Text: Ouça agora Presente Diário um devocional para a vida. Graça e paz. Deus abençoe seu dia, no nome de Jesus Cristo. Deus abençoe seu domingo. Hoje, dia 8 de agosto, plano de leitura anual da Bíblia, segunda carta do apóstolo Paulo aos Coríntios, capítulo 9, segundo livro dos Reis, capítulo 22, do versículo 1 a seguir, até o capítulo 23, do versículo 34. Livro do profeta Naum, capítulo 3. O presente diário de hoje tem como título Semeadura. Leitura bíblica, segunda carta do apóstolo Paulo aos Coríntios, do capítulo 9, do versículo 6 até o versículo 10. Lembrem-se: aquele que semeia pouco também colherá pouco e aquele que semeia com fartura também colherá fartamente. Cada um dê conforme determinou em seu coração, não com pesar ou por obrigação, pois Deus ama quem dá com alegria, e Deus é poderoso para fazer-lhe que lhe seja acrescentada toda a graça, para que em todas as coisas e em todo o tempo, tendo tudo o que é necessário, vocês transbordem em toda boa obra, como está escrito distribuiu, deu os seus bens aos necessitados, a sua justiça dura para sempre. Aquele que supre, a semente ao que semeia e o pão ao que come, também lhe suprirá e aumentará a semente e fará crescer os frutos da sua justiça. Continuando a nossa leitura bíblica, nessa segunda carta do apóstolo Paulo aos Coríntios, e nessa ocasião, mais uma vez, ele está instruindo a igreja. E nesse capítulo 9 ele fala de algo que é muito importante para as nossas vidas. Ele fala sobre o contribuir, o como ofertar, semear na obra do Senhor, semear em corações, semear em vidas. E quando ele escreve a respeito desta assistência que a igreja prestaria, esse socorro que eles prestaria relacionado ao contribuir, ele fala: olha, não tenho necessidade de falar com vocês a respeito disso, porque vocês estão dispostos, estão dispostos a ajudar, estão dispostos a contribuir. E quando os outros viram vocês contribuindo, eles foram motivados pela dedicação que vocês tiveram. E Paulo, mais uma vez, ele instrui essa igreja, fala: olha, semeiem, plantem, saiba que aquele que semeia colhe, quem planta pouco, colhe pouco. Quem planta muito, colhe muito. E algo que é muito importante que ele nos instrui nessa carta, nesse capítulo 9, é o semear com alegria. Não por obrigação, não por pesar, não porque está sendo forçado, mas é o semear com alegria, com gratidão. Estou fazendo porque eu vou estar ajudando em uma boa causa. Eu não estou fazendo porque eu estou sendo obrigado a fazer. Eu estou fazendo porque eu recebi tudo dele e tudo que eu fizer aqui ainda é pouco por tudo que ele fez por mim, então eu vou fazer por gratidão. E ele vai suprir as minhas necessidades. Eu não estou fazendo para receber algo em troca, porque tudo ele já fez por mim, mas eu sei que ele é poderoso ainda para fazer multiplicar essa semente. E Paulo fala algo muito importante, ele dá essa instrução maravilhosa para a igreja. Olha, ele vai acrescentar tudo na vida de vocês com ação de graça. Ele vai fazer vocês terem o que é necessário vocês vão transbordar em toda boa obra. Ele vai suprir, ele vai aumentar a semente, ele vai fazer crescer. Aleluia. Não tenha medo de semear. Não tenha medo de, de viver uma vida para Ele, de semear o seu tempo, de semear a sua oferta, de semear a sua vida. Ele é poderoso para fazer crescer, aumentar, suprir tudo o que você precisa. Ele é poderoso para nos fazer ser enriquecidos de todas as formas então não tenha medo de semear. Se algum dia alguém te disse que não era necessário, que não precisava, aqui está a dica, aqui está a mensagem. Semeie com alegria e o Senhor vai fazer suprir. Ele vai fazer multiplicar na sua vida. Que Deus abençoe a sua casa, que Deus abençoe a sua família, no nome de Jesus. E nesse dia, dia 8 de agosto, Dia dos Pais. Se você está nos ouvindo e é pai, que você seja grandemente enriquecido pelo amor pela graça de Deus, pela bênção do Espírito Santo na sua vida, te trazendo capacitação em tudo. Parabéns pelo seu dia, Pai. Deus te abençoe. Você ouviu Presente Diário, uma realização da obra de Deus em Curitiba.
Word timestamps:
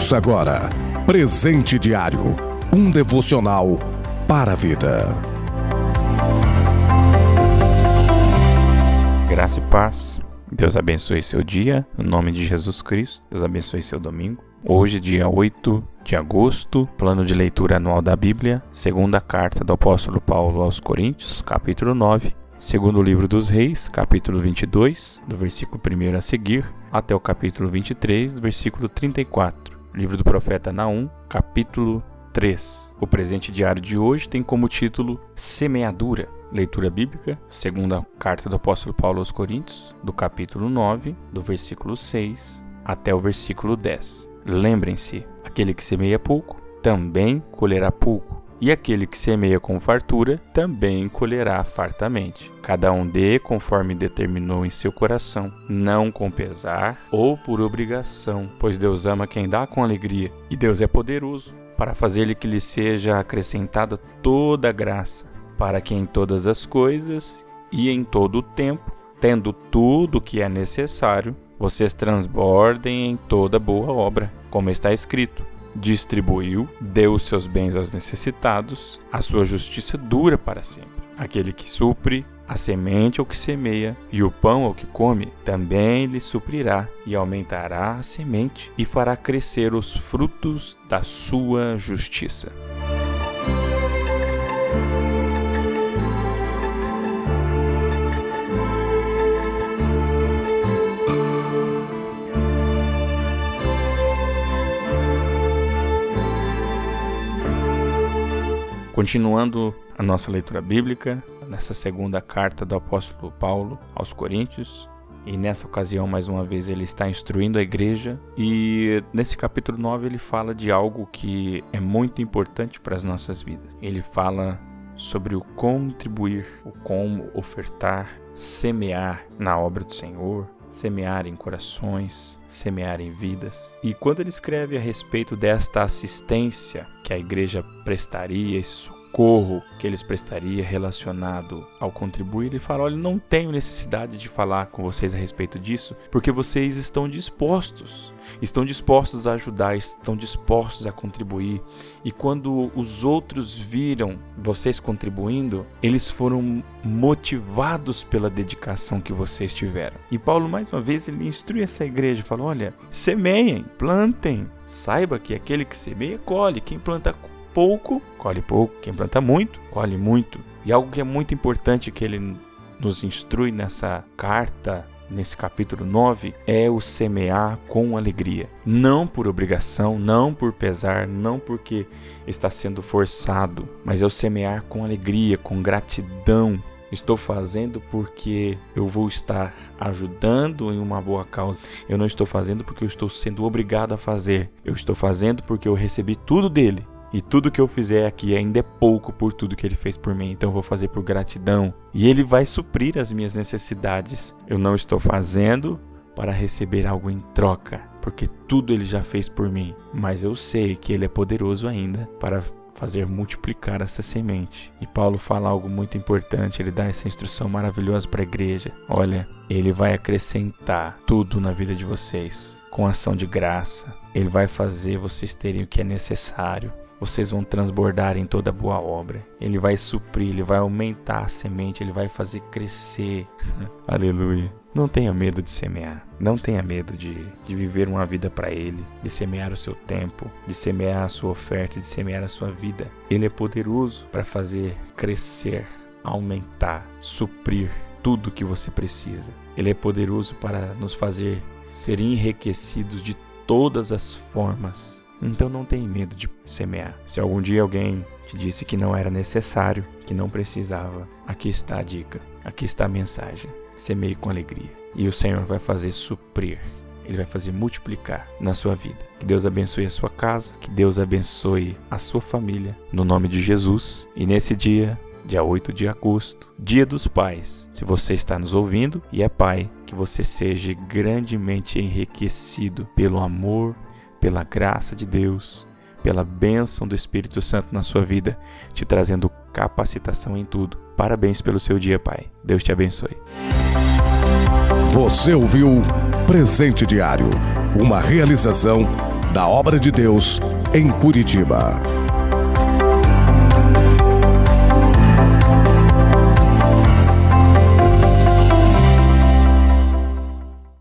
Ouça 0.00 0.16
agora 0.16 0.70
Presente 1.04 1.78
Diário 1.78 2.34
um 2.72 2.90
devocional 2.90 3.78
para 4.26 4.52
a 4.52 4.54
vida. 4.54 5.12
Graça 9.28 9.58
e 9.58 9.62
paz. 9.70 10.18
Deus 10.50 10.74
abençoe 10.74 11.20
seu 11.22 11.42
dia, 11.42 11.86
no 11.98 12.04
nome 12.04 12.32
de 12.32 12.46
Jesus 12.46 12.80
Cristo. 12.80 13.22
Deus 13.30 13.44
abençoe 13.44 13.82
seu 13.82 14.00
domingo. 14.00 14.42
Hoje, 14.64 14.98
dia 14.98 15.28
8 15.28 15.84
de 16.02 16.16
agosto, 16.16 16.88
plano 16.96 17.22
de 17.22 17.34
leitura 17.34 17.76
anual 17.76 18.00
da 18.00 18.16
Bíblia, 18.16 18.62
segunda 18.70 19.20
carta 19.20 19.62
do 19.62 19.74
apóstolo 19.74 20.18
Paulo 20.18 20.62
aos 20.62 20.80
Coríntios, 20.80 21.42
capítulo 21.42 21.94
9, 21.94 22.34
segundo 22.58 23.02
livro 23.02 23.28
dos 23.28 23.50
Reis, 23.50 23.86
capítulo 23.86 24.40
22, 24.40 25.20
do 25.28 25.36
versículo 25.36 25.78
1 25.78 26.16
a 26.16 26.22
seguir, 26.22 26.64
até 26.90 27.14
o 27.14 27.20
capítulo 27.20 27.68
23, 27.68 28.32
do 28.32 28.40
versículo 28.40 28.88
34. 28.88 29.79
Livro 29.92 30.16
do 30.16 30.22
profeta 30.22 30.72
Naum, 30.72 31.10
capítulo 31.28 32.00
3. 32.32 32.94
O 33.00 33.08
presente 33.08 33.50
diário 33.50 33.82
de 33.82 33.98
hoje 33.98 34.28
tem 34.28 34.40
como 34.40 34.68
título 34.68 35.20
Semeadura. 35.34 36.28
Leitura 36.52 36.88
bíblica, 36.88 37.36
segunda 37.48 38.06
carta 38.16 38.48
do 38.48 38.54
apóstolo 38.54 38.94
Paulo 38.94 39.18
aos 39.18 39.32
Coríntios, 39.32 39.94
do 40.02 40.12
capítulo 40.12 40.68
9, 40.68 41.16
do 41.32 41.42
versículo 41.42 41.96
6 41.96 42.64
até 42.84 43.12
o 43.12 43.18
versículo 43.18 43.76
10. 43.76 44.28
Lembrem-se: 44.46 45.26
aquele 45.44 45.74
que 45.74 45.82
semeia 45.82 46.20
pouco 46.20 46.60
também 46.80 47.42
colherá 47.50 47.90
pouco 47.90 48.39
e 48.60 48.70
aquele 48.70 49.06
que 49.06 49.18
semeia 49.18 49.58
com 49.58 49.80
fartura 49.80 50.38
também 50.52 51.08
colherá 51.08 51.62
fartamente. 51.64 52.52
Cada 52.62 52.92
um 52.92 53.06
dê 53.06 53.38
conforme 53.38 53.94
determinou 53.94 54.66
em 54.66 54.70
seu 54.70 54.92
coração, 54.92 55.50
não 55.68 56.12
com 56.12 56.30
pesar 56.30 57.00
ou 57.10 57.36
por 57.36 57.60
obrigação, 57.60 58.48
pois 58.58 58.76
Deus 58.76 59.06
ama 59.06 59.26
quem 59.26 59.48
dá 59.48 59.66
com 59.66 59.82
alegria, 59.82 60.30
e 60.50 60.56
Deus 60.56 60.80
é 60.80 60.86
poderoso 60.86 61.54
para 61.76 61.94
fazer-lhe 61.94 62.34
que 62.34 62.46
lhe 62.46 62.60
seja 62.60 63.18
acrescentada 63.18 63.96
toda 63.96 64.68
a 64.68 64.72
graça, 64.72 65.24
para 65.56 65.80
que 65.80 65.94
em 65.94 66.04
todas 66.04 66.46
as 66.46 66.66
coisas 66.66 67.46
e 67.72 67.88
em 67.88 68.04
todo 68.04 68.36
o 68.36 68.42
tempo, 68.42 68.92
tendo 69.18 69.52
tudo 69.52 70.18
o 70.18 70.20
que 70.20 70.42
é 70.42 70.48
necessário, 70.48 71.34
vocês 71.58 71.92
transbordem 71.92 73.10
em 73.10 73.16
toda 73.16 73.58
boa 73.58 73.92
obra, 73.92 74.32
como 74.50 74.68
está 74.70 74.92
escrito 74.92 75.49
distribuiu, 75.74 76.68
deu 76.80 77.14
os 77.14 77.22
seus 77.22 77.46
bens 77.46 77.76
aos 77.76 77.92
necessitados, 77.92 79.00
a 79.12 79.20
sua 79.20 79.44
justiça 79.44 79.96
dura 79.96 80.36
para 80.36 80.62
sempre. 80.62 81.00
Aquele 81.16 81.52
que 81.52 81.70
supre, 81.70 82.24
a 82.48 82.56
semente 82.56 83.20
ao 83.20 83.26
que 83.26 83.36
semeia 83.36 83.96
e 84.10 84.22
o 84.22 84.30
pão 84.30 84.64
ao 84.64 84.74
que 84.74 84.86
come, 84.86 85.32
também 85.44 86.06
lhe 86.06 86.20
suprirá 86.20 86.88
e 87.06 87.14
aumentará 87.14 87.96
a 87.96 88.02
semente 88.02 88.72
e 88.76 88.84
fará 88.84 89.16
crescer 89.16 89.74
os 89.74 89.96
frutos 89.96 90.78
da 90.88 91.02
sua 91.02 91.76
justiça. 91.78 92.52
Continuando 109.00 109.74
a 109.96 110.02
nossa 110.02 110.30
leitura 110.30 110.60
bíblica, 110.60 111.24
nessa 111.48 111.72
segunda 111.72 112.20
carta 112.20 112.66
do 112.66 112.74
apóstolo 112.74 113.32
Paulo 113.32 113.78
aos 113.94 114.12
Coríntios, 114.12 114.90
e 115.24 115.38
nessa 115.38 115.66
ocasião, 115.66 116.06
mais 116.06 116.28
uma 116.28 116.44
vez, 116.44 116.68
ele 116.68 116.84
está 116.84 117.08
instruindo 117.08 117.58
a 117.58 117.62
igreja. 117.62 118.20
E 118.36 119.02
nesse 119.10 119.38
capítulo 119.38 119.78
9 119.78 120.04
ele 120.04 120.18
fala 120.18 120.54
de 120.54 120.70
algo 120.70 121.06
que 121.10 121.64
é 121.72 121.80
muito 121.80 122.20
importante 122.20 122.78
para 122.78 122.94
as 122.94 123.02
nossas 123.02 123.40
vidas. 123.40 123.74
Ele 123.80 124.02
fala 124.02 124.60
sobre 124.94 125.34
o 125.34 125.40
contribuir, 125.40 126.46
o 126.62 126.70
como 126.70 127.30
ofertar, 127.32 128.06
semear 128.34 129.24
na 129.38 129.58
obra 129.58 129.82
do 129.82 129.94
Senhor, 129.94 130.46
semear 130.70 131.26
em 131.26 131.34
corações, 131.34 132.38
semear 132.48 133.00
em 133.00 133.10
vidas. 133.10 133.78
E 133.82 133.92
quando 133.92 134.20
ele 134.20 134.30
escreve 134.30 134.76
a 134.76 134.80
respeito 134.80 135.36
desta 135.36 135.82
assistência 135.82 136.86
que 137.02 137.12
a 137.12 137.18
igreja 137.18 137.62
prestaria, 137.84 138.58
esse 138.58 138.70
socorro 138.70 138.99
que 139.78 139.86
eles 139.86 140.02
prestaria 140.02 140.64
relacionado 140.64 141.66
ao 141.78 141.90
contribuir, 141.90 142.46
ele 142.46 142.58
fala: 142.58 142.84
olha, 142.84 142.96
não 142.96 143.18
tenho 143.18 143.52
necessidade 143.52 144.16
de 144.16 144.28
falar 144.28 144.66
com 144.66 144.82
vocês 144.82 145.14
a 145.14 145.18
respeito 145.18 145.58
disso, 145.58 145.96
porque 146.10 146.30
vocês 146.30 146.76
estão 146.76 147.08
dispostos, 147.08 148.14
estão 148.40 148.64
dispostos 148.64 149.26
a 149.26 149.34
ajudar, 149.34 149.76
estão 149.76 150.16
dispostos 150.16 150.86
a 150.86 150.92
contribuir. 150.92 151.60
E 152.04 152.10
quando 152.10 152.70
os 152.74 153.04
outros 153.04 153.58
viram 153.58 154.18
vocês 154.38 154.78
contribuindo, 154.78 155.66
eles 155.82 156.10
foram 156.10 156.62
motivados 156.84 158.04
pela 158.04 158.30
dedicação 158.30 159.00
que 159.00 159.12
vocês 159.12 159.52
tiveram. 159.52 159.96
E 160.10 160.18
Paulo, 160.18 160.48
mais 160.48 160.72
uma 160.72 160.80
vez, 160.80 161.08
ele 161.08 161.26
instrui 161.26 161.62
essa 161.62 161.84
igreja, 161.84 162.22
fala: 162.22 162.44
olha, 162.44 162.74
semeiem, 162.90 163.64
plantem, 163.76 164.48
saiba 164.64 165.18
que 165.18 165.34
aquele 165.34 165.64
que 165.64 165.76
semeia 165.76 166.18
colhe, 166.18 166.60
quem 166.60 166.78
planta 166.78 167.14
pouco, 167.54 168.00
colhe 168.16 168.40
pouco. 168.40 168.74
Quem 168.80 168.92
planta 168.92 169.20
muito, 169.20 169.60
colhe 169.70 169.96
muito. 169.96 170.38
E 170.64 170.72
algo 170.72 170.90
que 170.90 171.00
é 171.00 171.04
muito 171.04 171.34
importante 171.34 171.90
que 171.90 172.04
ele 172.04 172.36
nos 172.78 173.04
instrui 173.04 173.52
nessa 173.52 174.04
carta, 174.16 174.86
nesse 175.10 175.36
capítulo 175.36 175.84
9, 175.84 176.34
é 176.46 176.70
o 176.70 176.80
semear 176.80 177.58
com 177.68 177.96
alegria. 177.96 178.48
Não 178.64 179.06
por 179.06 179.26
obrigação, 179.26 179.98
não 179.98 180.32
por 180.32 180.52
pesar, 180.52 181.06
não 181.06 181.38
porque 181.38 181.86
está 182.26 182.48
sendo 182.48 182.82
forçado, 182.82 183.68
mas 183.84 184.02
é 184.02 184.06
o 184.06 184.10
semear 184.10 184.64
com 184.64 184.84
alegria, 184.84 185.36
com 185.36 185.62
gratidão. 185.62 186.62
Estou 186.92 187.16
fazendo 187.16 187.80
porque 187.80 188.58
eu 188.74 188.88
vou 188.88 189.06
estar 189.06 189.54
ajudando 189.78 190.72
em 190.72 190.78
uma 190.78 191.00
boa 191.00 191.24
causa. 191.24 191.58
Eu 191.88 191.96
não 191.96 192.06
estou 192.06 192.26
fazendo 192.26 192.64
porque 192.64 192.82
eu 192.82 192.88
estou 192.88 193.08
sendo 193.08 193.44
obrigado 193.44 193.92
a 193.92 193.96
fazer. 193.96 194.50
Eu 194.64 194.74
estou 194.74 194.96
fazendo 194.96 195.42
porque 195.44 195.68
eu 195.68 195.74
recebi 195.74 196.16
tudo 196.16 196.50
dele 196.50 196.84
e 197.12 197.20
tudo 197.20 197.50
que 197.50 197.60
eu 197.60 197.66
fizer 197.66 198.06
aqui 198.06 198.36
ainda 198.36 198.60
é 198.60 198.62
pouco 198.62 199.12
por 199.12 199.32
tudo 199.32 199.56
que 199.56 199.66
ele 199.66 199.74
fez 199.74 199.96
por 199.96 200.14
mim, 200.14 200.30
então 200.30 200.48
eu 200.48 200.52
vou 200.52 200.62
fazer 200.62 200.88
por 200.88 201.02
gratidão. 201.02 201.74
E 201.92 202.08
ele 202.08 202.22
vai 202.22 202.44
suprir 202.44 202.98
as 202.98 203.10
minhas 203.10 203.34
necessidades. 203.34 204.34
Eu 204.46 204.58
não 204.58 204.74
estou 204.74 205.00
fazendo 205.00 205.80
para 206.14 206.32
receber 206.32 206.86
algo 206.86 207.10
em 207.10 207.20
troca, 207.34 207.80
porque 208.00 208.26
tudo 208.26 208.72
ele 208.72 208.84
já 208.84 209.02
fez 209.02 209.28
por 209.28 209.48
mim, 209.48 209.74
mas 209.92 210.22
eu 210.22 210.36
sei 210.36 210.76
que 210.76 210.92
ele 210.92 211.04
é 211.04 211.08
poderoso 211.08 211.66
ainda 211.66 212.08
para 212.20 212.42
fazer 212.74 213.06
multiplicar 213.06 213.82
essa 213.82 214.02
semente. 214.02 214.72
E 214.80 214.86
Paulo 214.86 215.18
fala 215.18 215.48
algo 215.48 215.68
muito 215.68 215.98
importante, 215.98 216.62
ele 216.62 216.70
dá 216.70 216.84
essa 216.84 217.08
instrução 217.08 217.48
maravilhosa 217.48 218.08
para 218.08 218.22
a 218.22 218.26
igreja. 218.26 218.72
Olha, 218.88 219.28
ele 219.50 219.72
vai 219.72 219.92
acrescentar 219.92 220.98
tudo 221.06 221.40
na 221.40 221.52
vida 221.52 221.74
de 221.74 221.84
vocês 221.84 222.60
com 222.70 222.86
ação 222.86 223.14
de 223.14 223.26
graça. 223.26 223.92
Ele 224.14 224.28
vai 224.28 224.46
fazer 224.46 224.96
vocês 224.96 225.34
terem 225.34 225.62
o 225.62 225.66
que 225.66 225.80
é 225.80 225.84
necessário 225.84 226.72
vocês 227.00 227.30
vão 227.30 227.42
transbordar 227.42 228.18
em 228.18 228.26
toda 228.26 228.52
boa 228.52 228.78
obra. 228.78 229.26
Ele 229.40 229.58
vai 229.58 229.76
suprir, 229.76 230.28
ele 230.28 230.42
vai 230.42 230.58
aumentar 230.58 231.20
a 231.20 231.28
semente, 231.28 231.82
ele 231.82 231.92
vai 231.92 232.08
fazer 232.08 232.40
crescer. 232.50 233.26
Aleluia. 233.88 234.52
Não 234.74 234.86
tenha 234.86 235.12
medo 235.12 235.42
de 235.42 235.50
semear. 235.50 236.06
Não 236.20 236.36
tenha 236.36 236.62
medo 236.62 236.96
de, 236.96 237.26
de 237.44 237.56
viver 237.56 237.88
uma 237.88 238.06
vida 238.06 238.30
para 238.30 238.52
Ele, 238.52 238.84
de 239.02 239.10
semear 239.10 239.52
o 239.52 239.56
seu 239.56 239.74
tempo, 239.74 240.30
de 240.46 240.54
semear 240.54 241.02
a 241.02 241.08
sua 241.08 241.30
oferta, 241.30 241.80
de 241.80 241.86
semear 241.86 242.22
a 242.22 242.28
sua 242.28 242.52
vida. 242.52 242.88
Ele 243.10 243.26
é 243.26 243.30
poderoso 243.30 244.06
para 244.12 244.22
fazer 244.22 244.76
crescer, 244.96 245.66
aumentar, 246.04 246.88
suprir 247.00 247.70
tudo 248.00 248.28
o 248.28 248.30
que 248.30 248.44
você 248.44 248.70
precisa. 248.70 249.32
Ele 249.56 249.70
é 249.70 249.74
poderoso 249.74 250.34
para 250.36 250.74
nos 250.74 250.94
fazer 250.94 251.42
ser 251.72 251.98
enriquecidos 252.00 253.02
de 253.02 253.16
todas 253.46 253.90
as 253.90 254.14
formas 254.14 254.99
então 255.22 255.48
não 255.48 255.64
tenha 255.64 255.86
medo 255.86 256.16
de 256.16 256.28
semear. 256.44 256.98
Se 257.06 257.20
algum 257.20 257.40
dia 257.40 257.62
alguém 257.62 258.04
te 258.26 258.36
disse 258.36 258.64
que 258.64 258.76
não 258.76 258.96
era 258.96 259.10
necessário, 259.10 259.84
que 260.06 260.14
não 260.14 260.28
precisava, 260.28 261.08
aqui 261.26 261.48
está 261.48 261.78
a 261.78 261.82
dica, 261.82 262.20
aqui 262.44 262.64
está 262.64 262.84
a 262.86 262.88
mensagem. 262.88 263.50
Semeie 263.76 264.14
com 264.14 264.30
alegria 264.30 264.70
e 264.94 265.08
o 265.08 265.12
Senhor 265.12 265.44
vai 265.44 265.58
fazer 265.58 265.92
suprir. 265.92 266.58
Ele 267.04 267.16
vai 267.16 267.26
fazer 267.26 267.52
multiplicar 267.52 268.28
na 268.40 268.54
sua 268.54 268.74
vida. 268.76 268.98
Que 269.18 269.26
Deus 269.26 269.44
abençoe 269.44 269.84
a 269.84 269.90
sua 269.90 270.08
casa, 270.08 270.54
que 270.60 270.70
Deus 270.70 270.98
abençoe 270.98 271.76
a 271.90 271.98
sua 271.98 272.20
família, 272.20 272.78
no 272.92 273.04
nome 273.04 273.26
de 273.26 273.40
Jesus. 273.40 274.08
E 274.14 274.24
nesse 274.26 274.54
dia, 274.54 274.98
dia 275.24 275.42
8 275.42 275.72
de 275.72 275.88
agosto, 275.88 276.52
Dia 276.58 276.86
dos 276.86 277.08
Pais. 277.08 277.68
Se 277.72 277.84
você 277.84 278.14
está 278.14 278.38
nos 278.38 278.54
ouvindo 278.54 279.02
e 279.10 279.22
é 279.22 279.28
pai, 279.28 279.68
que 279.86 279.94
você 279.94 280.22
seja 280.22 280.72
grandemente 280.72 281.80
enriquecido 281.80 282.86
pelo 282.94 283.18
amor 283.18 283.74
pela 284.20 284.44
graça 284.44 284.94
de 284.94 285.06
Deus, 285.06 285.66
pela 286.02 286.24
bênção 286.24 286.86
do 286.86 286.94
Espírito 286.94 287.40
Santo 287.40 287.68
na 287.72 287.82
sua 287.82 288.02
vida, 288.02 288.38
te 288.72 288.84
trazendo 288.84 289.30
capacitação 289.52 290.36
em 290.36 290.44
tudo. 290.44 290.76
Parabéns 290.96 291.40
pelo 291.40 291.58
seu 291.58 291.78
dia, 291.78 291.98
Pai. 291.98 292.26
Deus 292.44 292.62
te 292.62 292.72
abençoe. 292.72 293.16
Você 294.92 295.32
ouviu 295.34 295.82
Presente 296.26 296.86
Diário, 296.86 297.28
uma 297.74 298.00
realização 298.00 298.86
da 299.32 299.46
obra 299.46 299.78
de 299.78 299.90
Deus 299.90 300.40
em 300.74 300.90
Curitiba. 300.90 301.99